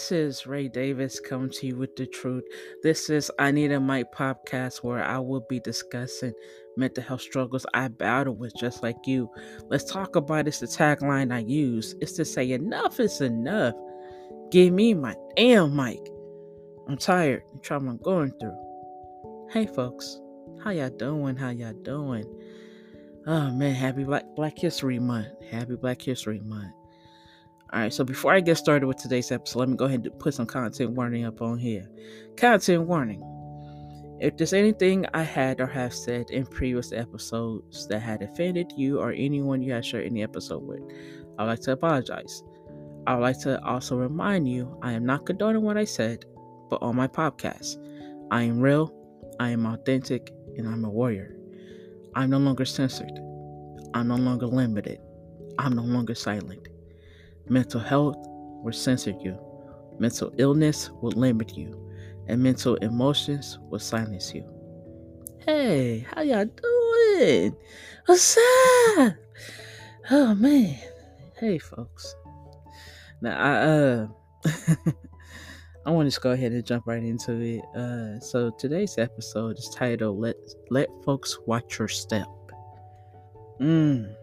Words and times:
This 0.00 0.12
is 0.12 0.46
Ray 0.46 0.66
Davis 0.66 1.20
coming 1.20 1.50
to 1.50 1.66
you 1.66 1.76
with 1.76 1.94
the 1.94 2.06
truth. 2.06 2.44
This 2.82 3.10
is 3.10 3.30
I 3.38 3.50
Need 3.50 3.70
a 3.70 3.78
Mic 3.78 4.10
podcast 4.14 4.78
where 4.78 5.04
I 5.04 5.18
will 5.18 5.44
be 5.46 5.60
discussing 5.60 6.32
mental 6.74 7.04
health 7.04 7.20
struggles 7.20 7.66
I 7.74 7.88
battle 7.88 8.34
with 8.34 8.56
just 8.56 8.82
like 8.82 8.96
you. 9.04 9.30
Let's 9.68 9.84
talk 9.84 10.16
about 10.16 10.46
this. 10.46 10.60
the 10.60 10.66
tagline 10.66 11.34
I 11.34 11.40
use. 11.40 11.94
is 12.00 12.14
to 12.14 12.24
say 12.24 12.52
enough 12.52 12.98
is 12.98 13.20
enough. 13.20 13.74
Give 14.50 14.72
me 14.72 14.94
my 14.94 15.14
damn 15.36 15.76
mic. 15.76 16.00
I'm 16.88 16.96
tired. 16.96 17.42
The 17.52 17.58
trauma 17.58 17.90
I'm 17.90 17.98
going 17.98 18.32
through. 18.40 18.56
Hey 19.50 19.66
folks, 19.66 20.18
how 20.64 20.70
y'all 20.70 20.88
doing? 20.88 21.36
How 21.36 21.50
y'all 21.50 21.74
doing? 21.74 22.24
Oh 23.26 23.50
man, 23.50 23.74
happy 23.74 24.04
Black 24.04 24.24
Black 24.34 24.58
History 24.58 24.98
Month. 24.98 25.28
Happy 25.50 25.76
Black 25.76 26.00
History 26.00 26.40
Month. 26.40 26.72
All 27.72 27.78
right, 27.78 27.92
so 27.92 28.02
before 28.02 28.32
I 28.32 28.40
get 28.40 28.56
started 28.56 28.86
with 28.86 28.96
today's 28.96 29.30
episode, 29.30 29.60
let 29.60 29.68
me 29.68 29.76
go 29.76 29.84
ahead 29.84 30.04
and 30.04 30.18
put 30.18 30.34
some 30.34 30.46
content 30.46 30.90
warning 30.90 31.24
up 31.24 31.40
on 31.40 31.56
here. 31.56 31.88
Content 32.36 32.82
warning. 32.88 33.22
If 34.20 34.36
there's 34.36 34.52
anything 34.52 35.06
I 35.14 35.22
had 35.22 35.60
or 35.60 35.68
have 35.68 35.94
said 35.94 36.30
in 36.30 36.46
previous 36.46 36.92
episodes 36.92 37.86
that 37.86 38.00
had 38.00 38.22
offended 38.22 38.72
you 38.76 38.98
or 38.98 39.12
anyone 39.12 39.62
you 39.62 39.72
had 39.72 39.86
shared 39.86 40.06
any 40.06 40.24
episode 40.24 40.64
with, 40.64 40.80
I 41.38 41.44
would 41.44 41.50
like 41.50 41.60
to 41.60 41.72
apologize. 41.72 42.42
I 43.06 43.14
would 43.14 43.22
like 43.22 43.38
to 43.42 43.62
also 43.64 43.96
remind 43.96 44.48
you 44.48 44.76
I 44.82 44.90
am 44.90 45.06
not 45.06 45.24
condoning 45.24 45.62
what 45.62 45.78
I 45.78 45.84
said, 45.84 46.24
but 46.70 46.82
on 46.82 46.96
my 46.96 47.06
podcast, 47.06 47.76
I 48.32 48.42
am 48.42 48.60
real, 48.60 48.92
I 49.38 49.50
am 49.50 49.64
authentic, 49.64 50.32
and 50.56 50.66
I'm 50.66 50.84
a 50.84 50.90
warrior. 50.90 51.36
I'm 52.16 52.30
no 52.30 52.38
longer 52.38 52.64
censored. 52.64 53.16
I'm 53.94 54.08
no 54.08 54.16
longer 54.16 54.46
limited. 54.46 54.98
I'm 55.56 55.76
no 55.76 55.82
longer 55.82 56.16
silent. 56.16 56.66
Mental 57.50 57.80
health 57.80 58.14
will 58.62 58.72
censor 58.72 59.10
you. 59.10 59.36
Mental 59.98 60.32
illness 60.38 60.88
will 61.02 61.10
limit 61.10 61.56
you. 61.56 61.76
And 62.28 62.40
mental 62.40 62.76
emotions 62.76 63.58
will 63.68 63.80
silence 63.80 64.32
you. 64.32 64.48
Hey, 65.44 66.06
how 66.14 66.22
y'all 66.22 66.44
doing? 66.44 67.56
What's 68.06 68.38
up? 68.98 69.14
Oh 70.12 70.36
man. 70.36 70.78
Hey 71.40 71.58
folks. 71.58 72.14
Now 73.20 73.36
I 73.36 73.52
uh 73.66 74.06
I 75.86 75.90
want 75.90 76.06
to 76.06 76.10
just 76.10 76.22
go 76.22 76.30
ahead 76.30 76.52
and 76.52 76.64
jump 76.64 76.86
right 76.86 77.02
into 77.02 77.32
it. 77.40 77.62
Uh 77.76 78.20
so 78.20 78.50
today's 78.60 78.96
episode 78.96 79.58
is 79.58 79.68
titled 79.74 80.20
Let 80.20 80.36
Let 80.70 80.88
Folks 81.04 81.36
Watch 81.46 81.80
Your 81.80 81.88
Step. 81.88 82.28
Mm. 83.60 84.14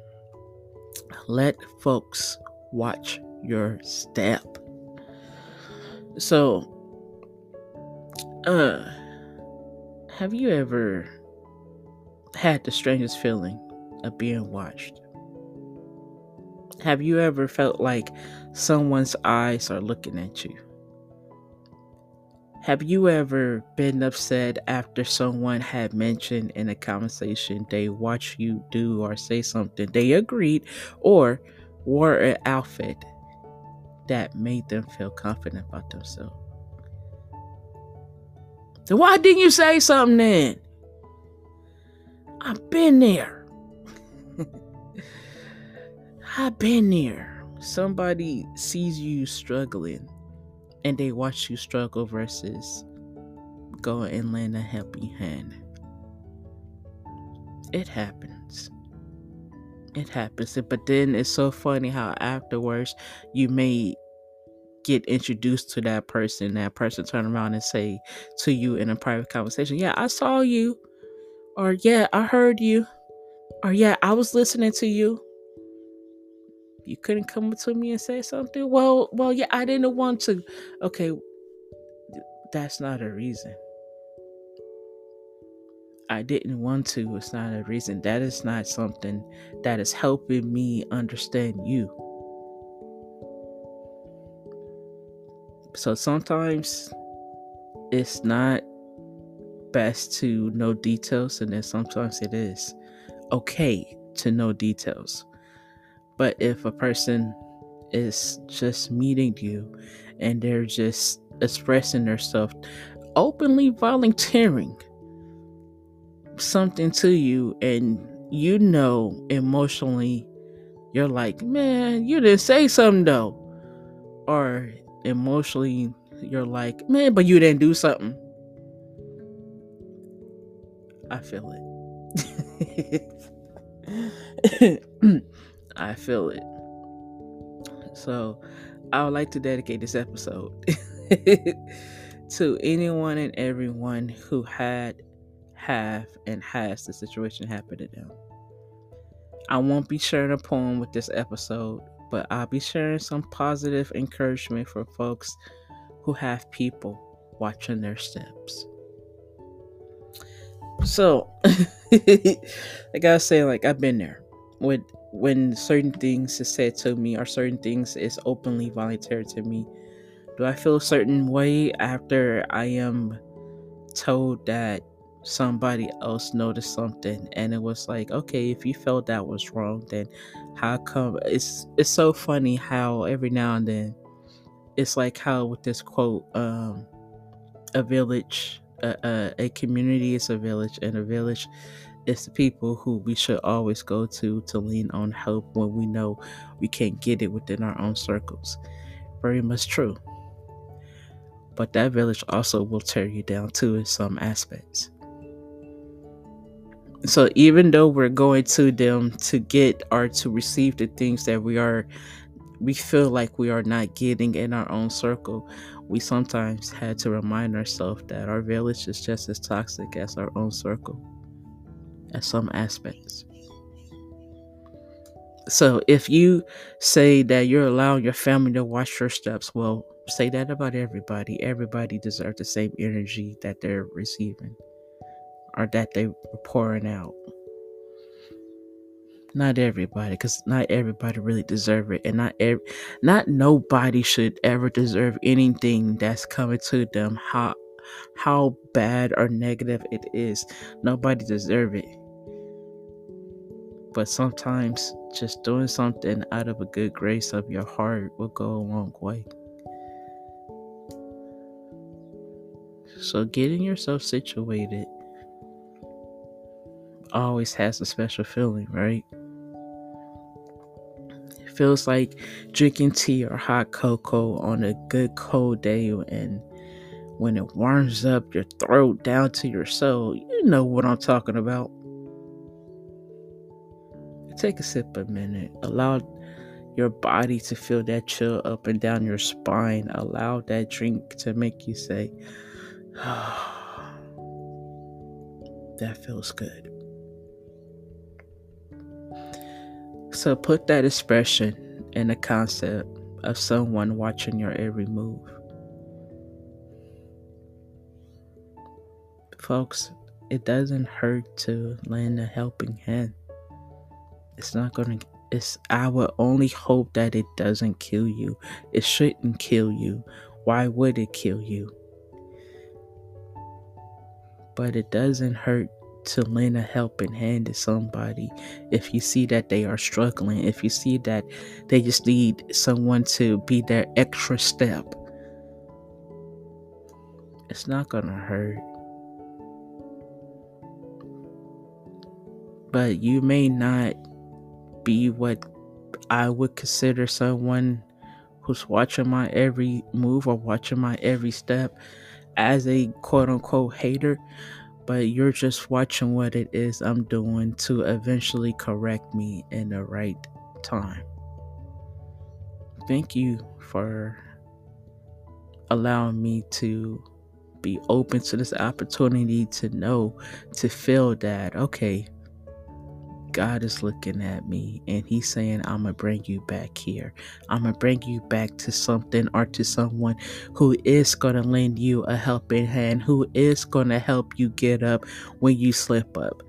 Let 1.28 1.58
folks 1.81 2.38
watch 2.71 3.19
your 3.43 3.79
step. 3.83 4.57
So, 6.17 6.73
uh, 8.45 8.83
have 10.17 10.33
you 10.33 10.49
ever 10.49 11.07
had 12.35 12.63
the 12.63 12.71
strangest 12.71 13.19
feeling 13.19 13.59
of 14.03 14.17
being 14.17 14.49
watched? 14.51 14.99
Have 16.83 17.01
you 17.01 17.19
ever 17.19 17.47
felt 17.47 17.79
like 17.79 18.09
someone's 18.53 19.15
eyes 19.23 19.69
are 19.71 19.81
looking 19.81 20.17
at 20.17 20.43
you? 20.43 20.55
Have 22.61 22.83
you 22.83 23.07
ever 23.07 23.63
been 23.77 24.03
upset 24.03 24.57
after 24.67 25.03
someone 25.03 25.61
had 25.61 25.93
mentioned 25.93 26.51
in 26.51 26.69
a 26.69 26.75
conversation 26.75 27.65
they 27.69 27.88
watch 27.89 28.35
you 28.38 28.63
do 28.71 29.01
or 29.01 29.15
say 29.15 29.41
something 29.41 29.89
they 29.91 30.11
agreed 30.13 30.65
or 30.99 31.39
wore 31.88 32.17
an 32.17 32.35
outfit 32.45 32.97
that 34.09 34.35
made 34.35 34.67
them 34.67 34.84
feel 34.97 35.09
confident 35.09 35.66
about 35.69 35.89
themselves. 35.89 36.35
Then 38.85 38.97
why 38.97 39.17
didn't 39.17 39.39
you 39.39 39.50
say 39.50 39.79
something 39.79 40.17
then? 40.17 40.59
I've 42.41 42.69
been 42.69 43.00
there. 43.00 43.47
I've 46.38 46.59
been 46.59 46.89
there. 46.89 47.45
Somebody 47.62 48.45
sees 48.56 49.00
you 49.00 49.25
struggling 49.25 50.09
and 50.83 50.97
they 50.97 51.13
watch 51.13 51.50
you 51.50 51.56
struggle 51.56 52.06
versus 52.06 52.83
go 53.81 54.01
and 54.01 54.33
lend 54.33 54.57
a 54.57 54.62
helping 54.62 55.09
hand. 55.09 55.53
It 57.72 57.88
happens 57.88 58.37
it 59.97 60.09
happens. 60.09 60.58
But 60.69 60.85
then 60.85 61.16
it's 61.16 61.30
so 61.30 61.52
funny 61.52 61.90
how 61.90 62.13
afterwards 62.19 62.96
you 63.34 63.50
may 63.50 63.96
get 64.84 65.03
introduced 65.06 65.69
to 65.72 65.81
that 65.81 66.08
person. 66.08 66.53
That 66.53 66.75
person 66.75 67.06
turn 67.06 67.25
around 67.25 67.53
and 67.53 67.63
say 67.63 68.00
to 68.40 68.52
you 68.52 68.75
in 68.75 68.90
a 68.90 68.96
private 68.96 69.30
conversation, 69.30 69.78
"Yeah, 69.78 69.94
I 69.97 70.07
saw 70.07 70.40
you," 70.41 70.80
or 71.57 71.74
"Yeah, 71.74 72.07
I 72.13 72.24
heard 72.24 72.59
you," 72.59 72.86
or 73.63 73.74
"Yeah, 73.74 73.96
I 74.02 74.13
was 74.13 74.34
listening 74.34 74.72
to 74.74 74.88
you." 74.88 75.22
You 76.86 76.96
couldn't 76.96 77.25
come 77.25 77.53
to 77.53 77.74
me 77.74 77.91
and 77.91 78.00
say 78.00 78.22
something. 78.22 78.69
Well, 78.69 79.09
well, 79.12 79.34
yeah, 79.34 79.47
I 79.52 79.66
didn't 79.66 79.96
want 79.97 80.22
to. 80.22 80.41
Okay, 80.81 81.12
that's 82.53 82.80
not 82.80 83.02
a 83.02 83.09
reason. 83.09 83.53
I 86.09 86.22
didn't 86.22 86.59
want 86.59 86.85
to 86.88 87.16
is 87.18 87.34
not 87.34 87.53
a 87.53 87.63
reason. 87.63 88.01
That 88.01 88.22
is 88.22 88.45
not 88.45 88.68
something 88.68 89.23
that 89.63 89.79
is 89.79 89.91
helping 89.91 90.51
me 90.51 90.85
understand 90.91 91.56
you. 91.66 91.91
So 95.75 95.95
sometimes 95.95 96.91
it's 97.91 98.23
not 98.23 98.62
best 99.72 100.13
to 100.19 100.50
know 100.51 100.73
details, 100.73 101.41
and 101.41 101.51
then 101.51 101.63
sometimes 101.63 102.22
it 102.22 102.34
is 102.34 102.74
okay 103.31 103.97
to 104.16 104.31
know 104.31 104.53
details. 104.53 105.25
But 106.18 106.35
if 106.39 106.66
a 106.66 106.72
person 106.72 107.35
is 107.91 108.39
just 108.47 108.91
meeting 108.91 109.35
you 109.39 109.78
and 110.19 110.41
they're 110.41 110.66
just 110.66 111.22
expressing 111.41 112.06
themselves, 112.06 112.56
openly 113.16 113.69
volunteering 113.69 114.75
something 116.42 116.92
to 116.92 117.09
you 117.09 117.58
and 117.62 118.08
you 118.31 118.59
know 118.59 119.25
emotionally 119.30 120.28
you're 120.94 121.08
like, 121.08 121.42
man, 121.44 122.08
you 122.08 122.20
didn't 122.20 122.40
say 122.40 122.68
something 122.68 123.03
though. 123.03 123.36
Or 124.28 124.74
emotionally 125.06 125.94
you're 126.22 126.46
like, 126.46 126.90
man, 126.90 127.14
but 127.14 127.25
you 127.25 127.40
didn't 127.40 127.59
do 127.59 127.74
something. 127.74 128.16
I 131.12 131.20
feel 131.20 131.53
it. 131.53 131.62
I 135.75 135.94
feel 135.94 136.30
it. 136.30 136.44
So 137.96 138.42
I 138.92 139.04
would 139.04 139.14
like 139.14 139.31
to 139.31 139.40
dedicate 139.40 139.81
this 139.81 139.96
episode 139.96 140.52
to 142.31 142.58
anyone 142.62 143.18
and 143.18 143.36
everyone 143.38 144.09
who 144.09 144.44
had 144.44 144.96
have 145.57 146.06
and 146.25 146.44
has 146.44 146.85
the 146.85 146.94
situation 146.94 147.47
happen 147.47 147.78
to 147.78 147.88
them. 147.88 148.12
I 149.50 149.57
won't 149.57 149.88
be 149.88 149.97
sharing 149.97 150.31
a 150.31 150.38
poem 150.38 150.79
with 150.79 150.91
this 150.91 151.09
episode, 151.13 151.81
but 152.12 152.28
I'll 152.29 152.47
be 152.47 152.59
sharing 152.59 153.00
some 153.00 153.23
positive 153.23 153.91
encouragement 153.95 154.68
for 154.68 154.85
folks 154.85 155.35
who 156.03 156.13
have 156.13 156.50
people 156.51 157.00
watching 157.40 157.81
their 157.81 157.97
steps. 157.97 158.66
So, 160.83 161.30
like 161.92 163.06
I 163.06 163.13
was 163.13 163.25
saying, 163.25 163.48
like 163.48 163.65
I've 163.65 163.80
been 163.80 163.98
there 163.98 164.24
with 164.59 164.81
when 165.12 165.56
certain 165.56 165.92
things 165.92 166.39
is 166.39 166.50
said 166.50 166.75
to 166.77 166.95
me 166.95 167.18
or 167.18 167.25
certain 167.25 167.57
things 167.57 167.95
is 167.95 168.19
openly 168.25 168.69
voluntary 168.69 169.25
to 169.25 169.42
me. 169.42 169.65
Do 170.38 170.45
I 170.45 170.54
feel 170.54 170.75
a 170.75 170.81
certain 170.81 171.27
way 171.27 171.71
after 171.74 172.45
I 172.50 172.65
am 172.65 173.18
told 173.95 174.45
that 174.45 174.83
somebody 175.27 175.89
else 176.01 176.33
noticed 176.33 176.74
something 176.74 177.27
and 177.33 177.53
it 177.53 177.62
was 177.62 177.88
like 177.88 178.12
okay 178.12 178.50
if 178.50 178.65
you 178.65 178.74
felt 178.74 179.06
that 179.06 179.25
was 179.25 179.51
wrong 179.51 179.85
then 179.89 180.06
how 180.56 180.77
come 180.77 181.19
it's 181.25 181.68
it's 181.77 181.89
so 181.89 182.13
funny 182.13 182.56
how 182.56 183.03
every 183.03 183.29
now 183.29 183.56
and 183.56 183.68
then 183.68 183.94
it's 184.77 184.95
like 184.95 185.18
how 185.18 185.45
with 185.45 185.62
this 185.63 185.81
quote 185.81 186.25
um 186.35 186.85
a 187.75 187.83
village 187.83 188.62
a, 188.83 189.33
a 189.39 189.50
community 189.50 190.15
is 190.15 190.29
a 190.29 190.38
village 190.38 190.79
and 190.81 190.95
a 190.95 191.03
village 191.03 191.47
is 192.06 192.25
the 192.25 192.31
people 192.31 192.75
who 192.75 192.97
we 192.97 193.15
should 193.15 193.39
always 193.44 193.81
go 193.81 194.06
to 194.06 194.41
to 194.41 194.59
lean 194.59 194.89
on 194.91 195.12
help 195.12 195.56
when 195.56 195.73
we 195.73 195.85
know 195.85 196.18
we 196.59 196.68
can't 196.68 197.01
get 197.01 197.21
it 197.21 197.27
within 197.27 197.63
our 197.63 197.80
own 197.81 197.95
circles. 197.95 198.57
Very 199.21 199.41
much 199.41 199.68
true. 199.68 199.97
But 201.56 201.73
that 201.73 201.91
village 201.91 202.23
also 202.30 202.63
will 202.63 202.80
tear 202.80 203.07
you 203.07 203.23
down 203.23 203.50
too 203.50 203.75
in 203.75 203.85
some 203.85 204.18
aspects 204.19 204.91
so 207.05 207.29
even 207.35 207.71
though 207.71 207.88
we're 207.88 208.09
going 208.09 208.44
to 208.44 208.71
them 208.71 209.11
to 209.11 209.39
get 209.39 209.83
or 209.91 210.07
to 210.07 210.29
receive 210.29 210.77
the 210.77 210.88
things 210.88 211.25
that 211.25 211.41
we 211.41 211.57
are 211.57 211.88
we 212.59 212.73
feel 212.73 213.09
like 213.09 213.38
we 213.38 213.49
are 213.51 213.63
not 213.63 213.94
getting 213.95 214.33
in 214.33 214.51
our 214.51 214.69
own 214.71 214.89
circle, 214.89 215.47
we 215.88 215.99
sometimes 215.99 216.71
had 216.71 216.97
to 216.97 217.11
remind 217.11 217.55
ourselves 217.55 218.03
that 218.07 218.27
our 218.29 218.41
village 218.41 218.88
is 218.88 218.99
just 218.99 219.29
as 219.29 219.39
toxic 219.39 219.95
as 219.95 220.17
our 220.17 220.31
own 220.35 220.51
circle 220.51 220.99
at 222.15 222.23
some 222.23 222.49
aspects. 222.53 223.25
So 225.47 225.81
if 225.88 226.09
you 226.09 226.44
say 226.79 227.21
that 227.23 227.47
you're 227.47 227.67
allowing 227.67 228.03
your 228.03 228.13
family 228.13 228.53
to 228.53 228.65
watch 228.65 228.99
your 228.99 229.09
steps, 229.09 229.53
well, 229.53 229.85
say 230.07 230.29
that 230.31 230.49
about 230.49 230.73
everybody. 230.73 231.41
Everybody 231.44 231.99
deserves 231.99 232.38
the 232.39 232.45
same 232.45 232.73
energy 232.79 233.38
that 233.44 233.61
they're 233.61 233.85
receiving 233.94 234.55
or 235.57 235.68
that 235.74 235.94
they 235.94 236.07
were 236.07 236.38
pouring 236.45 236.88
out. 236.88 237.13
Not 239.33 239.57
everybody 239.57 240.12
because 240.12 240.42
not 240.48 240.65
everybody 240.69 241.19
really 241.19 241.44
deserve 241.44 241.92
it 241.92 242.01
and 242.06 242.18
not 242.18 242.33
every 242.39 242.63
not 243.04 243.27
nobody 243.27 244.01
should 244.01 244.39
ever 244.44 244.69
deserve 244.69 245.18
anything 245.21 245.95
that's 245.98 246.25
coming 246.25 246.59
to 246.69 246.88
them 246.94 247.19
how 247.21 247.54
how 248.15 248.57
bad 248.74 249.13
or 249.18 249.27
negative 249.27 249.83
it 249.92 250.06
is. 250.13 250.45
Nobody 250.81 251.25
deserve 251.25 251.75
it. 251.75 251.86
But 253.94 254.07
sometimes 254.09 254.94
just 255.18 255.44
doing 255.44 255.68
something 255.68 256.24
out 256.31 256.48
of 256.48 256.62
a 256.62 256.65
good 256.65 256.94
grace 256.94 257.33
of 257.33 257.50
your 257.50 257.65
heart 257.65 258.12
will 258.18 258.27
go 258.30 258.45
a 258.45 258.57
long 258.57 258.94
way. 259.01 259.24
So 263.00 263.25
getting 263.25 263.62
yourself 263.62 264.01
situated 264.01 264.86
always 267.13 267.54
has 267.56 267.81
a 267.81 267.86
special 267.86 268.24
feeling, 268.24 268.68
right? 268.71 269.06
It 271.39 271.51
feels 271.56 271.88
like 271.88 272.19
drinking 272.51 272.92
tea 272.92 273.25
or 273.25 273.38
hot 273.38 273.71
cocoa 273.71 274.38
on 274.38 274.63
a 274.63 274.74
good 274.89 275.15
cold 275.15 275.62
day 275.62 275.89
and 275.89 276.42
when 277.18 277.36
it 277.38 277.56
warms 277.56 278.06
up 278.06 278.33
your 278.33 278.44
throat 278.59 279.04
down 279.04 279.31
to 279.31 279.48
your 279.48 279.65
soul. 279.65 280.15
You 280.15 280.44
know 280.44 280.63
what 280.63 280.86
I'm 280.86 280.98
talking 280.98 281.36
about. 281.36 281.71
Take 284.38 284.59
a 284.59 284.63
sip 284.63 284.95
a 284.98 285.06
minute. 285.06 285.51
Allow 285.63 286.00
your 286.77 286.89
body 286.89 287.39
to 287.39 287.56
feel 287.56 287.83
that 287.83 288.06
chill 288.06 288.42
up 288.45 288.68
and 288.68 288.80
down 288.80 289.04
your 289.04 289.18
spine. 289.18 289.89
Allow 289.95 290.42
that 290.42 290.69
drink 290.69 291.15
to 291.18 291.33
make 291.33 291.68
you 291.68 291.74
say, 291.74 292.12
oh, 292.98 293.94
that 295.80 296.06
feels 296.06 296.31
good. 296.31 296.76
So 300.18 300.36
put 300.36 300.66
that 300.66 300.84
expression 300.84 301.86
in 301.94 302.08
the 302.08 302.16
concept 302.16 302.90
of 303.24 303.38
someone 303.38 303.98
watching 303.98 304.40
your 304.40 304.52
every 304.54 304.88
move. 304.88 305.19
Folks, 309.40 309.92
it 310.31 310.44
doesn't 310.44 310.88
hurt 310.88 311.38
to 311.38 311.78
lend 311.86 312.19
a 312.19 312.25
helping 312.25 312.78
hand. 312.78 313.14
It's 314.40 314.56
not 314.56 314.74
going 314.74 314.98
to 314.98 315.08
it's 315.31 315.56
I 315.69 315.92
only 316.18 316.48
hope 316.48 316.94
that 316.94 317.14
it 317.14 317.28
doesn't 317.36 317.80
kill 317.80 318.08
you. 318.08 318.40
It 318.74 318.84
shouldn't 318.84 319.38
kill 319.38 319.72
you. 319.72 320.04
Why 320.46 320.68
would 320.68 320.98
it 320.98 321.14
kill 321.14 321.40
you? 321.40 321.72
But 324.56 324.75
it 324.75 324.90
doesn't 324.90 325.36
hurt 325.36 325.69
to 326.07 326.21
lend 326.21 326.57
a 326.57 326.62
helping 326.62 327.13
hand 327.13 327.45
to 327.45 327.54
somebody 327.54 328.30
if 328.71 328.94
you 328.94 329.00
see 329.00 329.25
that 329.27 329.50
they 329.50 329.65
are 329.65 329.77
struggling, 329.77 330.44
if 330.44 330.63
you 330.63 330.69
see 330.69 330.98
that 331.00 331.24
they 331.68 331.81
just 331.81 332.06
need 332.06 332.44
someone 332.51 333.04
to 333.04 333.39
be 333.42 333.62
their 333.68 333.86
extra 333.95 334.39
step. 334.39 334.86
It's 337.50 337.68
not 337.68 337.89
gonna 337.89 338.13
hurt. 338.13 338.57
But 342.71 343.01
you 343.01 343.21
may 343.21 343.50
not 343.50 343.94
be 344.83 345.09
what 345.09 345.45
I 346.09 346.30
would 346.30 346.56
consider 346.56 347.07
someone 347.07 347.83
who's 348.42 348.68
watching 348.69 349.09
my 349.09 349.27
every 349.27 349.83
move 349.94 350.27
or 350.27 350.36
watching 350.36 350.80
my 350.80 350.95
every 351.01 351.31
step 351.31 351.77
as 352.38 352.68
a 352.68 352.88
quote 353.01 353.30
unquote 353.30 353.75
hater 353.75 354.18
but 354.88 355.10
you're 355.10 355.34
just 355.34 355.69
watching 355.69 356.16
what 356.16 356.34
it 356.34 356.50
is 356.54 356.81
I'm 356.81 357.04
doing 357.04 357.54
to 357.56 357.81
eventually 357.81 358.56
correct 358.57 359.13
me 359.13 359.44
in 359.51 359.69
the 359.69 359.84
right 359.84 360.18
time. 360.63 361.04
Thank 362.88 363.16
you 363.16 363.45
for 363.60 364.18
allowing 365.69 366.22
me 366.22 366.44
to 366.51 367.04
be 367.62 367.78
open 367.89 368.22
to 368.22 368.38
this 368.38 368.54
opportunity 368.54 369.45
to 369.48 369.69
know, 369.69 370.18
to 370.54 370.69
feel 370.69 371.16
that, 371.16 371.56
okay, 371.57 372.07
God 373.38 373.63
is 373.63 373.84
looking 373.84 374.24
at 374.24 374.50
me 374.50 374.81
and 374.88 375.06
He's 375.06 375.30
saying, 375.30 375.62
I'm 375.66 375.84
going 375.84 375.94
to 375.94 376.01
bring 376.01 376.25
you 376.25 376.42
back 376.48 376.75
here. 376.75 377.13
I'm 377.50 377.62
going 377.62 377.74
to 377.75 377.78
bring 377.78 378.01
you 378.01 378.19
back 378.19 378.57
to 378.57 378.72
something 378.72 379.28
or 379.36 379.45
to 379.45 379.63
someone 379.63 380.16
who 380.56 380.75
is 380.84 381.13
going 381.13 381.36
to 381.36 381.44
lend 381.44 381.78
you 381.78 382.01
a 382.06 382.16
helping 382.16 382.66
hand, 382.66 383.04
who 383.04 383.28
is 383.36 383.63
going 383.63 383.89
to 383.89 384.00
help 384.00 384.39
you 384.39 384.50
get 384.50 384.81
up 384.81 385.06
when 385.38 385.56
you 385.56 385.72
slip 385.72 386.18
up. 386.18 386.42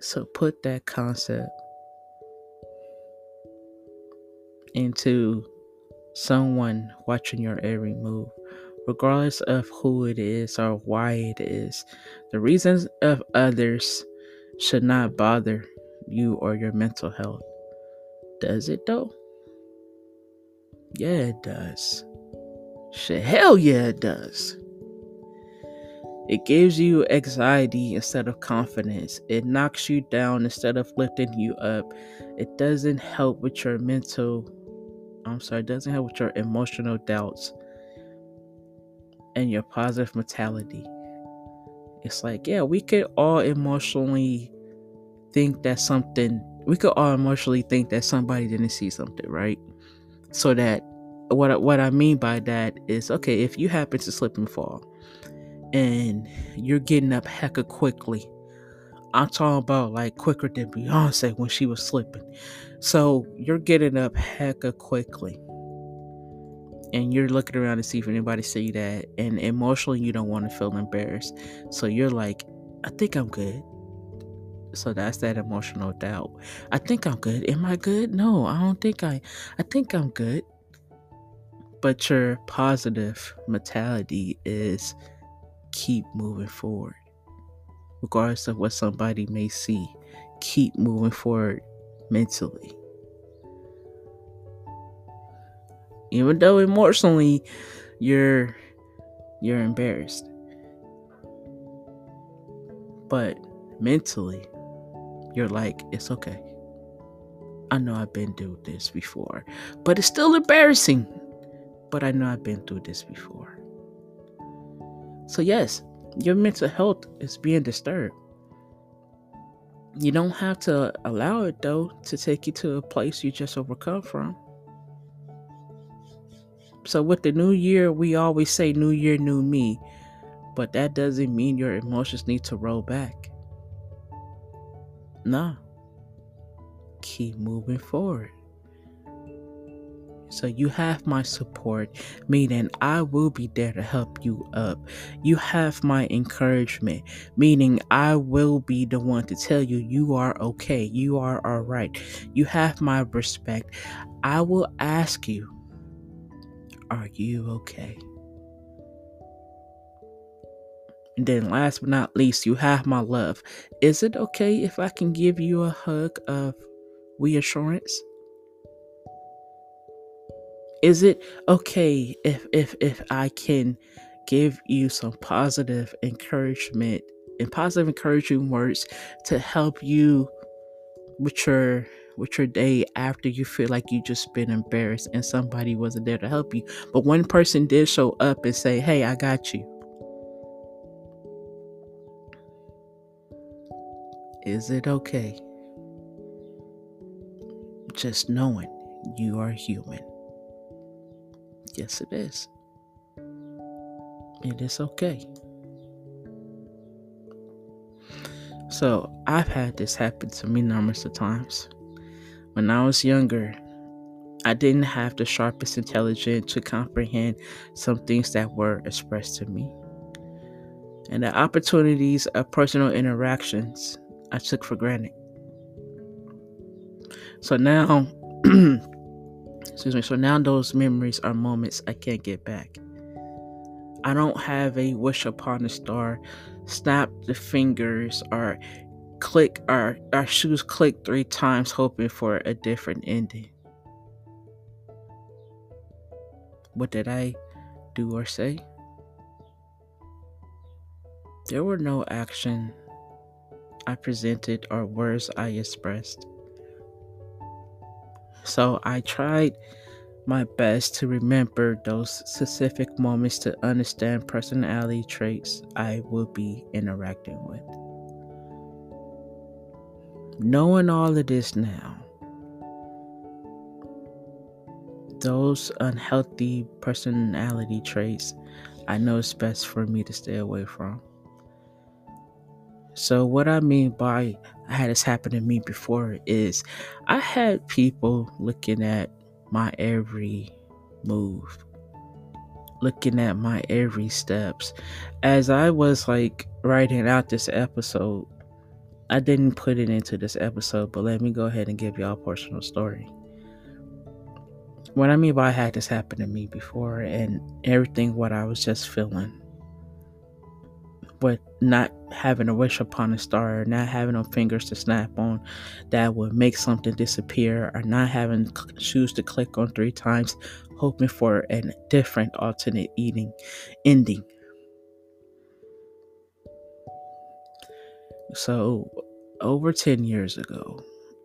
So 0.00 0.24
put 0.24 0.64
that 0.64 0.86
concept 0.86 1.48
into 4.74 5.46
someone 6.16 6.90
watching 7.06 7.40
your 7.40 7.60
every 7.60 7.94
move 7.94 8.30
regardless 8.86 9.40
of 9.42 9.68
who 9.68 10.06
it 10.06 10.18
is 10.18 10.58
or 10.58 10.76
why 10.84 11.12
it 11.12 11.40
is. 11.40 11.84
The 12.32 12.40
reasons 12.40 12.86
of 13.02 13.22
others 13.34 14.04
should 14.58 14.84
not 14.84 15.16
bother 15.16 15.64
you 16.06 16.34
or 16.34 16.54
your 16.54 16.72
mental 16.72 17.10
health. 17.10 17.42
Does 18.40 18.68
it 18.68 18.86
though? 18.86 19.12
Yeah, 20.96 21.32
it 21.32 21.42
does. 21.42 22.04
Shit, 22.92 23.24
hell 23.24 23.58
yeah, 23.58 23.86
it 23.86 24.00
does. 24.00 24.56
It 26.28 26.46
gives 26.46 26.80
you 26.80 27.04
anxiety 27.10 27.96
instead 27.96 28.28
of 28.28 28.40
confidence. 28.40 29.20
It 29.28 29.44
knocks 29.44 29.90
you 29.90 30.00
down 30.10 30.44
instead 30.44 30.76
of 30.76 30.90
lifting 30.96 31.32
you 31.38 31.54
up. 31.56 31.92
It 32.38 32.56
doesn't 32.56 32.98
help 32.98 33.40
with 33.40 33.62
your 33.62 33.78
mental, 33.78 34.48
I'm 35.26 35.40
sorry, 35.40 35.60
it 35.60 35.66
doesn't 35.66 35.92
help 35.92 36.06
with 36.06 36.20
your 36.20 36.32
emotional 36.36 36.96
doubts 36.98 37.52
and 39.36 39.50
your 39.50 39.62
positive 39.62 40.14
mentality. 40.14 40.84
It's 42.02 42.22
like, 42.22 42.46
yeah, 42.46 42.62
we 42.62 42.80
could 42.80 43.06
all 43.16 43.38
emotionally 43.38 44.52
think 45.32 45.62
that 45.62 45.80
something, 45.80 46.40
we 46.66 46.76
could 46.76 46.92
all 46.96 47.14
emotionally 47.14 47.62
think 47.62 47.88
that 47.90 48.04
somebody 48.04 48.46
didn't 48.46 48.70
see 48.70 48.90
something, 48.90 49.28
right? 49.28 49.58
So 50.32 50.54
that 50.54 50.82
what 51.28 51.62
what 51.62 51.80
I 51.80 51.90
mean 51.90 52.18
by 52.18 52.40
that 52.40 52.78
is 52.88 53.10
okay, 53.10 53.42
if 53.42 53.58
you 53.58 53.68
happen 53.68 53.98
to 54.00 54.12
slip 54.12 54.36
and 54.36 54.48
fall 54.48 54.84
and 55.72 56.28
you're 56.56 56.78
getting 56.78 57.12
up 57.12 57.24
hecka 57.24 57.66
quickly. 57.66 58.26
I'm 59.12 59.28
talking 59.28 59.58
about 59.58 59.92
like 59.92 60.16
quicker 60.16 60.48
than 60.48 60.70
Beyonce 60.72 61.36
when 61.38 61.48
she 61.48 61.66
was 61.66 61.84
slipping. 61.84 62.22
So 62.80 63.26
you're 63.36 63.58
getting 63.58 63.96
up 63.96 64.14
hecka 64.14 64.76
quickly 64.76 65.38
and 66.94 67.12
you're 67.12 67.28
looking 67.28 67.56
around 67.56 67.78
to 67.78 67.82
see 67.82 67.98
if 67.98 68.06
anybody 68.06 68.40
see 68.40 68.70
that 68.70 69.06
and 69.18 69.40
emotionally 69.40 69.98
you 69.98 70.12
don't 70.12 70.28
want 70.28 70.48
to 70.48 70.56
feel 70.56 70.74
embarrassed. 70.76 71.36
So 71.70 71.86
you're 71.86 72.08
like 72.08 72.44
i 72.84 72.90
think 72.90 73.16
i'm 73.16 73.28
good. 73.28 73.62
So 74.74 74.92
that's 74.92 75.18
that 75.18 75.36
emotional 75.36 75.92
doubt. 75.92 76.32
I 76.72 76.78
think 76.78 77.06
i'm 77.06 77.16
good. 77.16 77.48
Am 77.50 77.64
i 77.64 77.76
good? 77.76 78.14
No 78.14 78.46
i 78.46 78.58
don't 78.60 78.80
think 78.80 79.02
i 79.02 79.20
i 79.58 79.62
think 79.64 79.92
i'm 79.92 80.10
good. 80.10 80.44
But 81.82 82.08
your 82.08 82.36
positive 82.46 83.34
mentality 83.48 84.38
is 84.44 84.94
keep 85.72 86.04
moving 86.14 86.46
forward. 86.46 86.94
Regardless 88.02 88.48
of 88.48 88.56
what 88.56 88.72
somebody 88.72 89.26
may 89.26 89.48
see 89.48 89.86
keep 90.40 90.76
moving 90.78 91.10
forward 91.10 91.60
mentally 92.10 92.76
even 96.14 96.38
though 96.38 96.58
emotionally 96.58 97.42
you're 97.98 98.56
you're 99.42 99.60
embarrassed. 99.60 100.30
But 103.08 103.36
mentally 103.80 104.46
you're 105.34 105.48
like 105.48 105.82
it's 105.90 106.10
okay. 106.12 106.40
I 107.70 107.78
know 107.78 107.94
i've 107.94 108.12
been 108.12 108.32
through 108.34 108.60
this 108.64 108.90
before. 108.90 109.44
But 109.84 109.98
it's 109.98 110.06
still 110.06 110.34
embarrassing. 110.34 111.06
But 111.90 112.04
i 112.04 112.12
know 112.12 112.28
i've 112.28 112.44
been 112.44 112.62
through 112.62 112.80
this 112.80 113.02
before. 113.02 113.58
So 115.26 115.42
yes 115.42 115.82
your 116.20 116.36
mental 116.36 116.68
health 116.68 117.06
is 117.18 117.36
being 117.36 117.64
disturbed. 117.64 118.14
You 119.98 120.12
don't 120.12 120.30
have 120.30 120.60
to 120.60 120.92
allow 121.04 121.42
it 121.42 121.60
though 121.60 121.90
to 122.04 122.16
take 122.16 122.46
you 122.46 122.52
to 122.54 122.76
a 122.76 122.82
place 122.82 123.24
you 123.24 123.32
just 123.32 123.58
overcome 123.58 124.02
from. 124.02 124.36
So 126.86 127.02
with 127.02 127.22
the 127.22 127.32
new 127.32 127.52
year, 127.52 127.90
we 127.90 128.14
always 128.14 128.50
say 128.50 128.72
new 128.72 128.90
year, 128.90 129.16
new 129.16 129.42
me, 129.42 129.80
but 130.54 130.72
that 130.74 130.94
doesn't 130.94 131.34
mean 131.34 131.58
your 131.58 131.76
emotions 131.76 132.26
need 132.26 132.44
to 132.44 132.56
roll 132.56 132.82
back. 132.82 133.30
Nah. 135.24 135.56
Keep 137.00 137.36
moving 137.36 137.78
forward. 137.78 138.30
So 140.28 140.48
you 140.48 140.68
have 140.68 141.06
my 141.06 141.22
support, 141.22 141.96
meaning 142.26 142.68
I 142.80 143.02
will 143.02 143.30
be 143.30 143.50
there 143.54 143.72
to 143.72 143.82
help 143.82 144.24
you 144.24 144.44
up. 144.52 144.78
You 145.22 145.36
have 145.36 145.84
my 145.84 146.08
encouragement, 146.10 147.04
meaning 147.36 147.80
I 147.92 148.16
will 148.16 148.58
be 148.58 148.84
the 148.84 148.98
one 148.98 149.26
to 149.26 149.36
tell 149.36 149.62
you 149.62 149.76
you 149.76 150.14
are 150.14 150.36
okay, 150.40 150.82
you 150.82 151.18
are 151.18 151.40
all 151.46 151.60
right. 151.60 151.96
You 152.34 152.46
have 152.46 152.80
my 152.80 153.00
respect. 153.00 153.74
I 154.24 154.40
will 154.40 154.66
ask 154.80 155.28
you, 155.28 155.53
are 156.94 157.08
you 157.12 157.50
okay? 157.50 157.96
And 161.16 161.26
then, 161.26 161.48
last 161.48 161.80
but 161.80 161.88
not 161.88 162.16
least, 162.16 162.46
you 162.46 162.54
have 162.56 162.86
my 162.86 163.00
love. 163.00 163.42
Is 163.80 164.02
it 164.02 164.16
okay 164.16 164.62
if 164.62 164.78
I 164.78 164.88
can 164.88 165.12
give 165.12 165.38
you 165.38 165.62
a 165.62 165.70
hug 165.70 166.18
of 166.26 166.54
reassurance? 167.18 168.02
Is 170.82 171.02
it 171.02 171.22
okay 171.48 172.14
if 172.24 172.46
if 172.52 172.74
if 172.80 173.00
I 173.10 173.28
can 173.30 173.78
give 174.26 174.60
you 174.66 174.88
some 174.88 175.12
positive 175.12 175.94
encouragement 176.02 177.02
and 177.40 177.50
positive 177.50 177.88
encouraging 177.88 178.50
words 178.50 178.86
to 179.26 179.38
help 179.38 179.82
you 179.82 180.28
with 181.18 181.46
your 181.46 181.86
with 182.16 182.36
your 182.38 182.46
day 182.46 182.84
after 182.96 183.28
you 183.28 183.44
feel 183.44 183.68
like 183.68 183.84
you 183.90 184.02
just 184.02 184.32
been 184.34 184.50
embarrassed 184.50 185.08
and 185.12 185.24
somebody 185.24 185.74
wasn't 185.74 186.04
there 186.04 186.18
to 186.18 186.28
help 186.28 186.54
you 186.54 186.64
but 186.92 187.04
one 187.04 187.24
person 187.24 187.66
did 187.66 187.88
show 187.88 188.16
up 188.20 188.44
and 188.44 188.54
say 188.54 188.80
hey 188.80 189.04
i 189.04 189.14
got 189.14 189.52
you 189.52 189.70
is 194.44 194.70
it 194.70 194.86
okay 194.86 195.38
just 197.94 198.28
knowing 198.28 198.68
you 199.16 199.38
are 199.38 199.50
human 199.50 200.00
Yes, 201.76 202.00
it 202.00 202.12
is. 202.12 202.48
It 204.44 204.60
is 204.60 204.78
okay. 204.78 205.26
So, 208.68 209.10
I've 209.26 209.48
had 209.48 209.76
this 209.76 209.94
happen 209.94 210.30
to 210.30 210.46
me 210.46 210.62
numerous 210.62 211.04
of 211.04 211.14
times. 211.14 211.68
When 212.54 212.70
I 212.70 212.84
was 212.84 213.04
younger, 213.04 213.54
I 214.44 214.54
didn't 214.54 214.82
have 214.82 215.16
the 215.16 215.24
sharpest 215.24 215.78
intelligence 215.78 216.52
to 216.54 216.60
comprehend 216.60 217.36
some 217.74 217.98
things 218.06 218.32
that 218.32 218.50
were 218.52 218.82
expressed 218.84 219.36
to 219.36 219.46
me. 219.46 219.70
And 221.10 221.22
the 221.22 221.36
opportunities 221.36 222.26
of 222.28 222.50
personal 222.50 222.90
interactions 222.90 223.98
I 224.32 224.38
took 224.38 224.64
for 224.64 224.74
granted. 224.74 225.12
So 227.40 227.56
now 227.56 228.06
Excuse 229.74 229.96
me. 229.96 230.02
So 230.02 230.14
now 230.14 230.38
those 230.38 230.72
memories 230.72 231.18
are 231.20 231.34
moments 231.34 231.82
I 231.88 231.94
can't 231.94 232.22
get 232.22 232.44
back. 232.44 232.78
I 234.04 234.14
don't 234.14 234.38
have 234.40 234.78
a 234.78 234.94
wish 234.94 235.26
upon 235.26 235.64
a 235.64 235.68
star, 235.68 236.20
snap 236.66 237.10
the 237.26 237.34
fingers, 237.34 238.22
or 238.30 238.58
click 239.24 239.58
our, 239.70 239.96
our 240.12 240.26
shoes 240.26 240.62
click 240.62 241.02
three 241.02 241.24
times 241.24 241.70
hoping 241.70 242.10
for 242.10 242.42
a 242.44 242.52
different 242.52 243.02
ending. 243.06 243.48
What 246.74 246.90
did 246.90 247.08
I 247.08 247.34
do 247.94 248.14
or 248.14 248.26
say? 248.26 248.58
There 251.48 251.64
were 251.64 251.78
no 251.78 252.04
action 252.08 252.74
I 253.86 253.94
presented 253.94 254.66
or 254.70 254.84
words 254.84 255.30
I 255.38 255.48
expressed. 255.48 256.26
So 258.44 258.78
I 258.82 259.00
tried 259.00 259.56
my 260.26 260.44
best 260.58 260.96
to 260.96 261.06
remember 261.06 261.80
those 261.86 262.22
specific 262.30 262.98
moments 262.98 263.38
to 263.38 263.56
understand 263.64 264.28
personality 264.28 265.02
traits 265.08 265.62
I 265.76 266.02
will 266.04 266.26
be 266.26 266.62
interacting 266.74 267.42
with. 267.46 267.83
Knowing 270.40 270.90
all 270.90 271.16
of 271.16 271.26
this 271.26 271.54
now, 271.54 271.96
those 275.20 275.70
unhealthy 275.80 276.66
personality 276.80 277.80
traits, 277.82 278.34
I 278.88 278.98
know 278.98 279.18
it's 279.18 279.32
best 279.32 279.68
for 279.68 279.86
me 279.86 280.02
to 280.02 280.12
stay 280.12 280.36
away 280.36 280.64
from. 280.64 281.00
So, 282.94 283.24
what 283.24 283.48
I 283.48 283.60
mean 283.60 283.90
by 283.90 284.36
I 284.68 284.74
had 284.74 284.90
this 284.90 285.02
happen 285.02 285.32
to 285.32 285.40
me 285.40 285.60
before 285.64 286.18
is 286.26 286.64
I 287.06 287.18
had 287.18 287.66
people 287.68 288.30
looking 288.38 288.82
at 288.82 289.10
my 289.50 289.72
every 289.78 290.50
move, 291.04 291.58
looking 292.82 293.20
at 293.20 293.36
my 293.36 293.62
every 293.68 294.08
steps. 294.08 294.74
As 295.22 295.50
I 295.50 295.70
was 295.70 296.08
like 296.08 296.46
writing 296.62 297.08
out 297.08 297.28
this 297.28 297.48
episode, 297.52 298.26
I 299.10 299.20
didn't 299.20 299.54
put 299.54 299.78
it 299.78 299.90
into 299.90 300.16
this 300.16 300.36
episode, 300.36 300.92
but 300.92 301.04
let 301.04 301.20
me 301.20 301.30
go 301.30 301.46
ahead 301.46 301.68
and 301.68 301.78
give 301.78 301.98
y'all 301.98 302.12
a 302.12 302.16
personal 302.16 302.62
story. 302.62 303.06
What 304.94 305.10
I 305.10 305.16
mean 305.16 305.34
by 305.34 305.48
I 305.48 305.50
had 305.50 305.74
this 305.74 305.86
happen 305.86 306.20
to 306.20 306.26
me 306.26 306.46
before 306.46 307.00
and 307.00 307.40
everything 307.64 308.14
what 308.14 308.32
I 308.32 308.44
was 308.44 308.64
just 308.64 308.88
feeling 308.88 309.40
but 311.24 311.40
not 311.62 311.90
having 312.12 312.50
a 312.50 312.54
wish 312.54 312.80
upon 312.80 313.14
a 313.14 313.18
star, 313.18 313.64
not 313.64 313.88
having 313.88 314.12
no 314.12 314.22
fingers 314.24 314.66
to 314.66 314.74
snap 314.74 315.18
on 315.18 315.40
that 315.88 316.14
would 316.14 316.34
make 316.34 316.54
something 316.54 316.94
disappear, 316.96 317.70
or 317.74 317.82
not 317.82 318.10
having 318.10 318.46
shoes 318.78 319.10
to 319.10 319.22
click 319.22 319.56
on 319.56 319.68
three 319.68 319.90
times, 319.90 320.36
hoping 320.76 321.08
for 321.08 321.46
a 321.48 321.62
different 321.88 322.36
alternate 322.36 322.90
eating 322.98 323.32
ending. 323.86 324.22
So, 328.34 328.90
over 329.40 329.72
10 329.72 330.04
years 330.04 330.38
ago, 330.38 330.80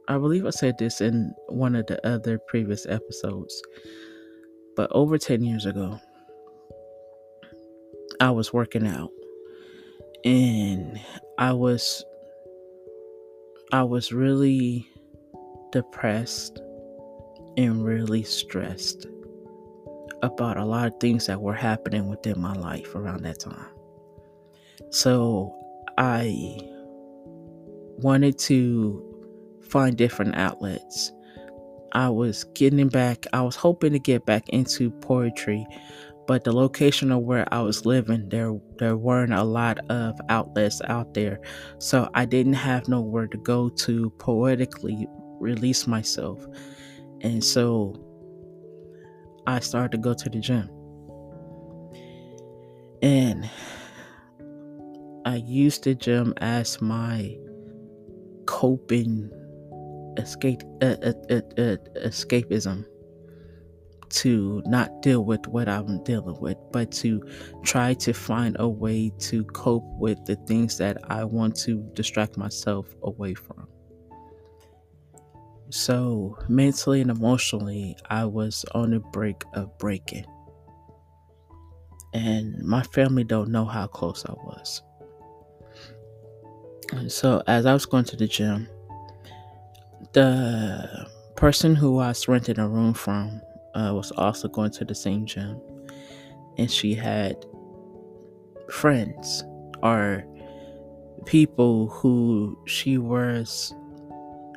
I 0.07 0.17
believe 0.17 0.45
I 0.45 0.51
said 0.51 0.77
this 0.77 1.01
in 1.01 1.33
one 1.47 1.75
of 1.75 1.87
the 1.87 2.05
other 2.07 2.39
previous 2.47 2.85
episodes, 2.85 3.61
but 4.75 4.91
over 4.91 5.17
10 5.17 5.43
years 5.43 5.65
ago, 5.65 5.99
I 8.19 8.31
was 8.31 8.53
working 8.53 8.85
out 8.85 9.11
and 10.25 10.99
I 11.37 11.53
was 11.53 12.03
I 13.71 13.83
was 13.83 14.11
really 14.11 14.89
depressed 15.71 16.59
and 17.57 17.83
really 17.83 18.23
stressed 18.23 19.05
about 20.21 20.57
a 20.57 20.65
lot 20.65 20.87
of 20.87 20.99
things 20.99 21.27
that 21.27 21.41
were 21.41 21.53
happening 21.53 22.07
within 22.07 22.39
my 22.39 22.53
life 22.53 22.95
around 22.95 23.23
that 23.23 23.39
time. 23.39 23.69
So 24.89 25.55
I 25.97 26.59
wanted 28.01 28.37
to 28.39 29.05
find 29.61 29.97
different 29.97 30.35
outlets. 30.35 31.11
I 31.93 32.09
was 32.09 32.43
getting 32.55 32.87
back, 32.87 33.25
I 33.33 33.41
was 33.41 33.55
hoping 33.55 33.93
to 33.93 33.99
get 33.99 34.25
back 34.25 34.47
into 34.49 34.91
poetry 34.91 35.65
but 36.29 36.43
the 36.43 36.53
location 36.53 37.11
of 37.11 37.23
where 37.23 37.51
I 37.51 37.59
was 37.61 37.87
living, 37.87 38.29
there 38.29 38.53
there 38.77 38.95
weren't 38.95 39.33
a 39.33 39.43
lot 39.43 39.79
of 39.89 40.15
outlets 40.29 40.79
out 40.85 41.15
there, 41.15 41.39
so 41.79 42.07
I 42.13 42.25
didn't 42.25 42.53
have 42.53 42.87
nowhere 42.87 43.25
to 43.25 43.37
go 43.39 43.67
to 43.67 44.11
poetically 44.19 45.07
release 45.39 45.87
myself, 45.87 46.45
and 47.21 47.43
so 47.43 47.95
I 49.47 49.59
started 49.59 49.93
to 49.93 49.97
go 49.97 50.13
to 50.13 50.29
the 50.29 50.39
gym, 50.39 50.69
and 53.01 53.49
I 55.25 55.37
used 55.37 55.85
the 55.85 55.95
gym 55.95 56.35
as 56.37 56.79
my 56.79 57.35
coping 58.49 59.29
escape 60.17 60.63
uh, 60.81 60.95
uh, 61.03 61.13
uh, 61.29 61.41
uh 61.57 61.77
escapism 62.03 62.83
to 64.09 64.63
not 64.65 65.03
deal 65.03 65.23
with 65.23 65.45
what 65.47 65.69
I'm 65.69 66.03
dealing 66.03 66.41
with, 66.41 66.57
but 66.71 66.91
to 66.93 67.21
try 67.63 67.93
to 67.93 68.11
find 68.11 68.57
a 68.59 68.67
way 68.67 69.11
to 69.19 69.43
cope 69.45 69.85
with 69.99 70.25
the 70.25 70.35
things 70.47 70.79
that 70.79 70.97
I 71.11 71.25
want 71.25 71.57
to 71.57 71.87
distract 71.93 72.37
myself 72.37 72.87
away 73.03 73.35
from. 73.35 73.67
So, 75.69 76.35
mentally 76.49 77.01
and 77.01 77.11
emotionally, 77.11 77.95
I 78.09 78.25
was 78.25 78.65
on 78.73 78.89
the 78.89 78.99
brink 78.99 79.43
of 79.53 79.77
breaking. 79.77 80.25
And 82.15 82.57
my 82.63 82.81
family 82.81 83.23
don't 83.23 83.51
know 83.51 83.65
how 83.65 83.85
close 83.85 84.25
I 84.25 84.33
was. 84.33 84.81
So 87.07 87.43
as 87.47 87.65
I 87.65 87.73
was 87.73 87.85
going 87.85 88.05
to 88.05 88.15
the 88.15 88.27
gym, 88.27 88.67
the 90.13 91.07
person 91.35 91.75
who 91.75 91.99
I 91.99 92.09
was 92.09 92.27
renting 92.27 92.59
a 92.59 92.67
room 92.67 92.93
from 92.93 93.41
uh, 93.75 93.91
was 93.93 94.11
also 94.11 94.47
going 94.47 94.71
to 94.71 94.85
the 94.85 94.95
same 94.95 95.25
gym, 95.25 95.61
and 96.57 96.69
she 96.69 96.93
had 96.93 97.45
friends 98.69 99.43
or 99.81 100.25
people 101.25 101.87
who 101.89 102.57
she 102.65 102.97
was 102.97 103.73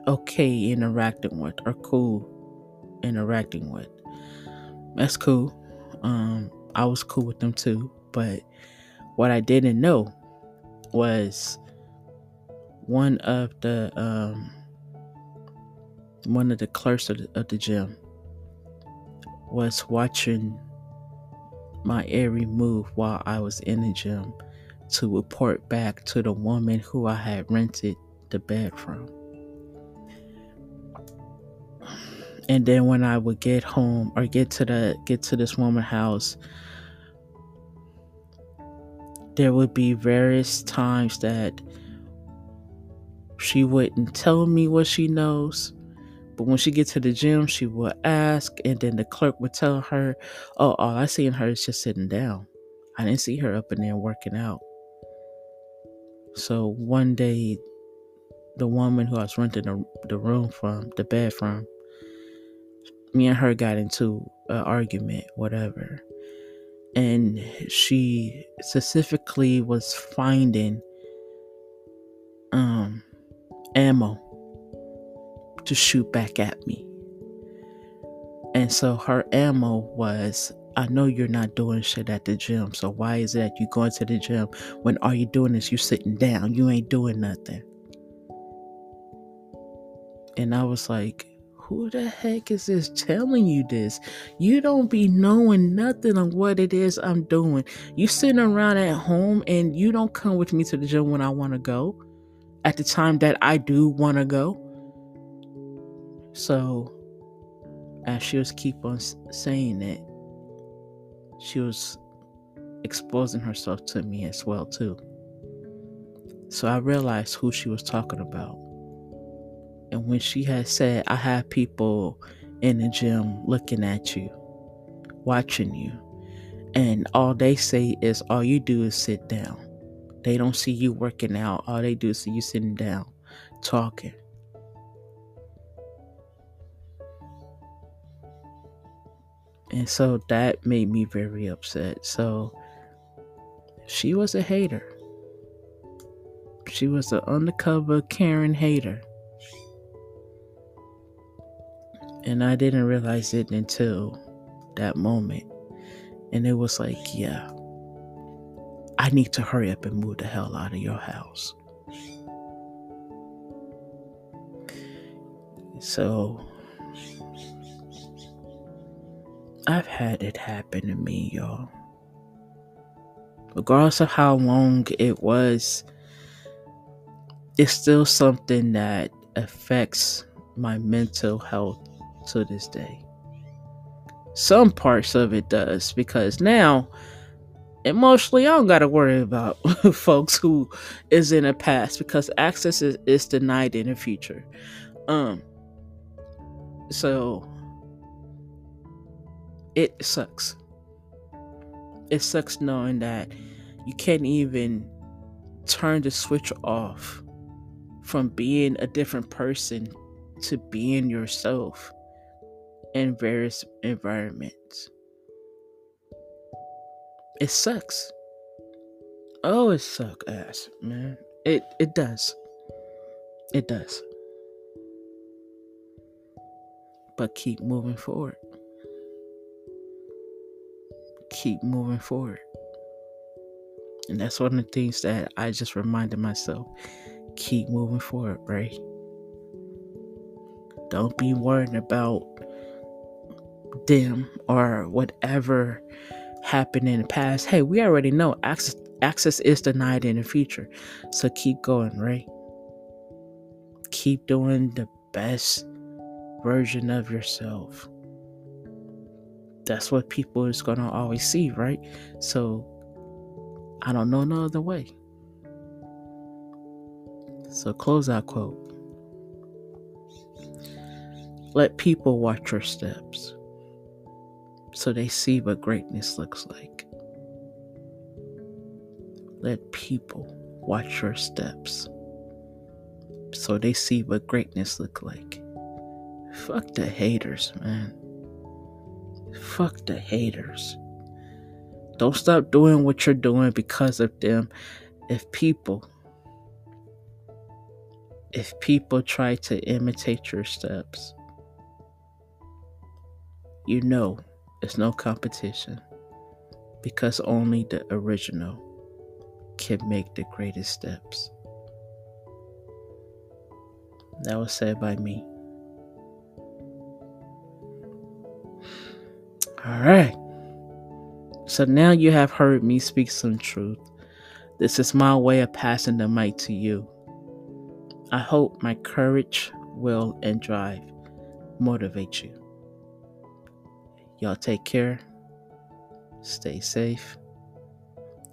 okay 0.07 0.71
interacting 0.71 1.39
with 1.39 1.55
or 1.67 1.75
cool 1.75 2.29
interacting 3.03 3.71
with. 3.71 3.89
That's 4.95 5.17
cool. 5.17 5.55
Um, 6.03 6.51
I 6.75 6.85
was 6.85 7.03
cool 7.03 7.27
with 7.27 7.41
them 7.41 7.53
too, 7.53 7.91
but 8.13 8.41
what 9.17 9.31
I 9.31 9.41
didn't 9.41 9.81
know 9.81 10.13
was 10.93 11.59
one 12.87 13.19
of 13.19 13.53
the 13.61 13.91
um, 13.97 14.51
one 16.27 16.51
of 16.53 16.59
the 16.59 16.67
clerks 16.67 17.11
of 17.11 17.19
the, 17.19 17.29
of 17.35 17.49
the 17.49 17.59
gym 17.59 17.97
was 19.51 19.89
watching 19.89 20.59
my 21.85 22.05
every 22.05 22.47
move 22.47 22.87
while 22.95 23.23
I 23.27 23.41
was 23.41 23.61
in 23.61 23.81
the 23.83 23.93
gym 23.93 24.33
to 24.91 25.15
report 25.15 25.69
back 25.69 26.05
to 26.05 26.23
the 26.23 26.33
woman 26.33 26.79
who 26.79 27.07
I 27.07 27.15
had 27.15 27.51
rented 27.51 27.97
the 28.31 28.39
bed 28.39 28.79
from. 28.79 29.09
And 32.49 32.67
then 32.67 32.87
when 32.87 33.05
I 33.05 33.19
would 33.19 33.41
get 33.41 33.63
home 33.63 34.13
or 34.17 34.27
get 34.27 34.51
to 34.53 34.65
the 34.65 34.97
get 35.07 35.23
to 35.25 35.37
this 35.37 35.57
woman's 35.57 35.87
house, 35.87 36.37
there 39.37 39.53
would 39.53 39.73
be 39.73 39.95
various 39.95 40.63
times 40.63 41.19
that 41.21 41.61
she 43.43 43.65
wouldn't 43.65 44.15
tell 44.15 44.47
me 44.47 44.69
what 44.69 44.87
she 44.87 45.09
knows 45.09 45.73
but 46.37 46.45
when 46.45 46.57
she 46.57 46.71
gets 46.71 46.93
to 46.95 47.01
the 47.01 47.13
gym, 47.13 47.47
she 47.47 47.67
will 47.67 47.93
ask, 48.05 48.57
and 48.65 48.81
then 48.81 48.97
the 48.97 49.05
clerk 49.05 49.39
would 49.41 49.53
tell 49.53 49.81
her, 49.83 50.17
"Oh, 50.57 50.75
all 50.75 50.97
I 50.97 51.07
seen 51.07 51.33
her 51.33 51.51
is 51.51 51.65
just 51.65 51.83
sitting 51.83 52.09
down. 52.09 52.47
I 52.99 53.05
didn't 53.05 53.21
see 53.21 53.37
her 53.37 53.55
up 53.55 53.71
in 53.73 53.81
there 53.81 53.97
working 53.97 54.35
out." 54.35 54.61
So 56.35 56.69
one 56.69 57.15
day, 57.15 57.59
the 58.57 58.67
woman 58.67 59.07
who 59.07 59.17
I 59.17 59.23
was 59.23 59.37
renting 59.37 59.65
the, 59.65 59.85
the 60.09 60.19
room 60.19 60.49
from, 60.49 60.91
the 60.97 61.05
bed 61.05 61.35
from, 61.35 61.67
me 63.15 63.27
and 63.27 63.37
her 63.37 63.55
got 63.55 63.77
into 63.77 64.27
an 64.49 64.59
argument, 64.65 65.25
whatever, 65.37 66.01
and 66.97 67.39
she 67.69 68.47
specifically 68.61 69.61
was 69.61 69.95
finding 69.95 70.81
um 72.53 73.03
ammo 73.75 74.19
to 75.65 75.75
shoot 75.75 76.11
back 76.13 76.39
at 76.39 76.67
me. 76.67 76.87
And 78.55 78.71
so 78.71 78.97
her 78.97 79.25
ammo 79.33 79.79
was, 79.97 80.53
I 80.77 80.87
know 80.89 81.07
you're 81.07 81.29
not 81.29 81.55
doing 81.55 81.83
shit 81.83 82.11
at 82.11 82.25
the 82.25 82.37
gym. 82.37 82.75
So 82.75 82.91
why 82.91 83.17
is 83.17 83.35
it 83.35 83.39
that 83.39 83.61
you 83.61 83.67
going 83.71 83.93
to 83.93 84.05
the 84.05 84.19
gym 84.19 84.49
when 84.83 84.99
all 84.99 85.15
you're 85.15 85.31
doing 85.31 85.55
is 85.55 85.73
you 85.73 85.79
sitting 85.79 86.17
down? 86.17 86.55
You 86.55 86.69
ain't 86.69 86.89
doing 86.89 87.21
nothing. 87.21 87.63
And 90.37 90.55
I 90.55 90.65
was 90.65 90.89
like, 90.89 91.27
who 91.55 91.89
the 91.89 92.09
heck 92.09 92.51
is 92.51 92.67
this 92.67 92.91
telling 92.91 93.47
you 93.47 93.65
this? 93.69 94.01
You 94.39 94.61
don't 94.61 94.91
be 94.91 95.09
knowing 95.09 95.75
nothing 95.75 96.19
on 96.19 96.31
what 96.31 96.61
it 96.61 96.75
is 96.75 96.99
I'm 96.99 97.25
doing. 97.25 97.65
You 97.97 98.07
sitting 98.07 98.39
around 98.39 98.77
at 98.77 98.95
home 98.95 99.43
and 99.47 99.75
you 99.75 99.93
don't 99.93 100.13
come 100.13 100.37
with 100.37 100.53
me 100.53 100.65
to 100.65 100.77
the 100.77 100.87
gym 100.87 101.11
when 101.11 101.23
I 101.23 101.31
want 101.31 101.53
to 101.55 101.59
go 101.59 101.97
at 102.65 102.77
the 102.77 102.85
time 102.85 103.19
that 103.19 103.37
I 103.43 103.57
do 103.57 103.89
want 103.89 104.19
to 104.19 104.25
go. 104.25 104.59
So, 106.33 106.95
as 108.07 108.23
she 108.23 108.39
was 108.39 108.53
keep 108.53 108.85
on 108.85 108.99
saying 109.31 109.83
it, 109.83 110.01
she 111.41 111.61
was 111.61 111.99
exposing 112.85 113.41
herself 113.41 113.85
to 113.87 114.03
me 114.03 114.25
as 114.25 114.45
well 114.47 114.67
too. 114.67 114.97
So 116.49 116.69
I 116.69 116.79
realized 116.79 117.35
who 117.35 117.51
she 117.51 117.69
was 117.69 117.83
talking 117.83 118.21
about. 118.21 118.57
And 119.91 120.07
when 120.07 120.21
she 120.21 120.43
had 120.43 120.69
said, 120.69 121.05
I 121.07 121.17
have 121.17 121.49
people 121.51 122.21
in 122.61 122.79
the 122.79 122.89
gym 122.89 123.45
looking 123.47 123.85
at 123.85 124.17
you, 124.17 124.31
watching 125.25 125.75
you, 125.75 125.93
and 126.75 127.07
all 127.15 127.35
they 127.35 127.57
say 127.57 127.97
is 128.01 128.23
all 128.31 128.43
you 128.43 128.59
do 128.61 128.83
is 128.85 128.95
sit 128.95 129.29
down. 129.29 129.72
They 130.25 130.37
don't 130.37 130.57
see 130.57 130.73
you 130.73 130.93
working 130.93 131.37
out. 131.37 131.65
All 131.67 131.83
they 131.83 131.95
do 131.95 132.11
is 132.11 132.21
see 132.21 132.31
you 132.31 132.41
sitting 132.41 132.75
down, 132.75 133.07
talking. 133.61 134.15
And 139.73 139.89
so 139.89 140.21
that 140.29 140.65
made 140.67 140.91
me 140.91 141.07
very 141.07 141.47
upset. 141.47 142.05
So 142.05 142.57
she 143.87 144.15
was 144.15 144.35
a 144.35 144.43
hater. 144.43 144.87
She 146.69 146.89
was 146.89 147.11
an 147.13 147.21
undercover 147.27 148.03
Karen 148.03 148.55
hater. 148.55 149.01
And 152.25 152.45
I 152.45 152.55
didn't 152.55 152.85
realize 152.85 153.35
it 153.35 153.51
until 153.51 154.19
that 154.77 154.97
moment. 154.97 155.45
And 156.33 156.47
it 156.47 156.55
was 156.55 156.79
like, 156.79 156.97
yeah, 157.15 157.51
I 159.03 159.11
need 159.11 159.33
to 159.33 159.43
hurry 159.43 159.73
up 159.73 159.85
and 159.85 159.97
move 159.97 160.19
the 160.19 160.29
hell 160.29 160.55
out 160.55 160.73
of 160.73 160.79
your 160.79 160.97
house. 160.97 161.55
So 165.81 166.41
I've 169.67 169.89
had 169.89 170.23
it 170.23 170.37
happen 170.37 170.87
to 170.87 170.95
me, 170.95 171.33
y'all. 171.35 171.69
Regardless 173.57 174.01
of 174.01 174.09
how 174.09 174.37
long 174.37 174.87
it 175.01 175.21
was, 175.21 175.83
it's 177.59 177.73
still 177.73 178.05
something 178.05 178.71
that 178.75 179.11
affects 179.35 180.25
my 180.57 180.79
mental 180.79 181.41
health 181.41 181.89
to 182.29 182.45
this 182.45 182.69
day. 182.69 183.05
Some 184.35 184.71
parts 184.71 185.17
of 185.17 185.35
it 185.35 185.49
does 185.49 185.93
because 185.93 186.41
now 186.41 186.89
emotionally 187.85 188.47
I 188.47 188.51
don't 188.51 188.67
gotta 188.67 188.89
worry 188.89 189.21
about 189.21 189.57
folks 189.95 190.37
who 190.37 190.71
is 191.11 191.33
in 191.33 191.45
the 191.45 191.55
past 191.55 191.99
because 191.99 192.31
access 192.39 192.83
is, 192.83 192.97
is 193.07 193.27
denied 193.27 193.75
in 193.75 193.89
the 193.89 193.97
future. 193.97 194.45
Um 195.09 195.43
so 196.91 197.49
it 199.75 200.05
sucks. 200.05 200.57
It 202.11 202.21
sucks 202.21 202.61
knowing 202.61 202.99
that 202.99 203.33
you 203.87 203.95
can't 203.95 204.27
even 204.27 204.89
turn 205.67 206.03
the 206.03 206.11
switch 206.11 206.53
off 206.63 207.23
from 208.03 208.29
being 208.29 208.77
a 208.79 208.87
different 208.87 209.31
person 209.31 209.89
to 210.43 210.59
being 210.59 211.09
yourself 211.09 211.93
in 212.95 213.17
various 213.17 213.65
environments. 213.83 214.91
It 217.41 217.51
sucks. 217.51 218.11
Oh, 219.45 219.71
it 219.71 219.81
suck 219.81 220.23
ass, 220.29 220.69
man. 220.81 221.19
It 221.45 221.63
it 221.81 221.95
does. 221.95 222.35
It 223.53 223.69
does. 223.69 224.03
But 227.17 227.35
keep 227.35 227.61
moving 227.61 227.97
forward 227.97 228.37
keep 231.33 231.63
moving 231.63 231.99
forward. 231.99 232.39
And 234.09 234.21
that's 234.21 234.39
one 234.39 234.59
of 234.59 234.65
the 234.65 234.71
things 234.71 235.01
that 235.03 235.33
I 235.37 235.51
just 235.51 235.75
reminded 235.75 236.19
myself 236.19 236.67
keep 237.37 237.69
moving 237.69 238.01
forward, 238.01 238.39
right? 238.43 238.77
Don't 240.91 241.17
be 241.17 241.33
worried 241.35 241.75
about 241.75 242.23
them 243.87 244.29
or 244.49 244.89
whatever 244.89 245.81
happened 246.43 246.89
in 246.89 247.03
the 247.03 247.09
past. 247.09 247.47
Hey, 247.47 247.63
we 247.63 247.81
already 247.83 248.11
know 248.11 248.37
access 248.43 248.77
access 249.03 249.41
is 249.41 249.61
denied 249.61 250.05
in 250.05 250.17
the 250.17 250.23
future. 250.23 250.69
So 251.11 251.29
keep 251.31 251.61
going, 251.63 251.99
right? 251.99 252.27
Keep 253.91 254.27
doing 254.27 254.71
the 254.71 254.87
best 255.13 255.67
version 256.45 256.91
of 256.91 257.11
yourself 257.11 257.89
that's 259.65 259.93
what 259.93 260.09
people 260.09 260.47
is 260.47 260.63
gonna 260.63 260.91
always 260.91 261.27
see, 261.27 261.51
right? 261.51 261.81
So 262.21 262.67
I 263.83 263.93
don't 263.93 264.11
know 264.11 264.25
no 264.25 264.45
other 264.45 264.61
way. 264.61 264.87
So 267.51 267.73
close 267.73 268.09
out 268.09 268.27
quote. 268.27 268.59
Let 271.55 271.77
people 271.77 272.19
watch 272.19 272.53
your 272.53 272.63
steps 272.63 273.35
so 274.73 274.93
they 274.93 275.09
see 275.09 275.41
what 275.41 275.61
greatness 275.61 276.19
looks 276.19 276.47
like. 276.47 276.87
Let 279.41 279.73
people 279.73 280.27
watch 280.61 281.03
your 281.03 281.15
steps 281.15 281.89
so 283.35 283.59
they 283.59 283.73
see 283.73 284.03
what 284.03 284.27
greatness 284.27 284.79
look 284.79 285.03
like. 285.03 285.43
Fuck 286.35 286.75
the 286.75 286.87
haters, 286.87 287.53
man. 287.61 287.95
Fuck 289.41 289.87
the 289.87 289.99
haters. 289.99 290.77
Don't 291.99 292.17
stop 292.17 292.51
doing 292.51 292.85
what 292.85 293.07
you're 293.07 293.15
doing 293.15 293.51
because 293.51 294.01
of 294.01 294.19
them. 294.21 294.49
If 295.09 295.31
people 295.33 295.89
if 298.33 298.59
people 298.61 299.03
try 299.03 299.35
to 299.37 299.59
imitate 299.69 300.33
your 300.33 300.45
steps, 300.45 301.13
you 303.67 303.83
know 303.83 304.19
it's 304.63 304.79
no 304.79 304.93
competition 304.93 305.81
because 306.83 307.21
only 307.21 307.67
the 307.69 307.85
original 307.91 308.57
can 309.59 309.79
make 309.89 310.15
the 310.15 310.25
greatest 310.33 310.73
steps. 310.73 311.31
That 314.23 314.39
was 314.39 314.53
said 314.53 314.81
by 314.81 314.97
me. 314.97 315.25
All 319.65 319.81
right. 319.81 320.15
So 321.47 321.65
now 321.65 321.91
you 321.91 322.11
have 322.13 322.31
heard 322.31 322.65
me 322.65 322.79
speak 322.79 323.11
some 323.11 323.39
truth. 323.39 323.79
This 324.59 324.79
is 324.79 324.95
my 324.95 325.17
way 325.17 325.41
of 325.41 325.53
passing 325.53 325.99
the 325.99 326.09
mic 326.09 326.37
to 326.39 326.53
you. 326.53 326.89
I 328.13 328.19
hope 328.19 328.63
my 328.63 328.75
courage, 328.77 329.51
will, 329.75 330.19
and 330.23 330.41
drive 330.41 330.81
motivate 331.59 332.23
you. 332.23 332.42
Y'all 334.23 334.37
take 334.37 334.65
care, 334.65 335.01
stay 336.21 336.61
safe, 336.61 337.19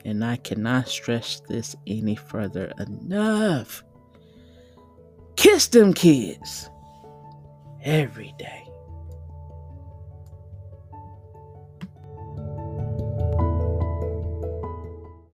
and 0.06 0.24
I 0.24 0.36
cannot 0.36 0.88
stress 0.88 1.42
this 1.50 1.76
any 1.88 2.16
further 2.16 2.72
enough. 2.78 3.84
Kiss 5.36 5.66
them 5.66 5.96
kids 5.96 6.70
every 7.84 8.36
day. 8.38 8.69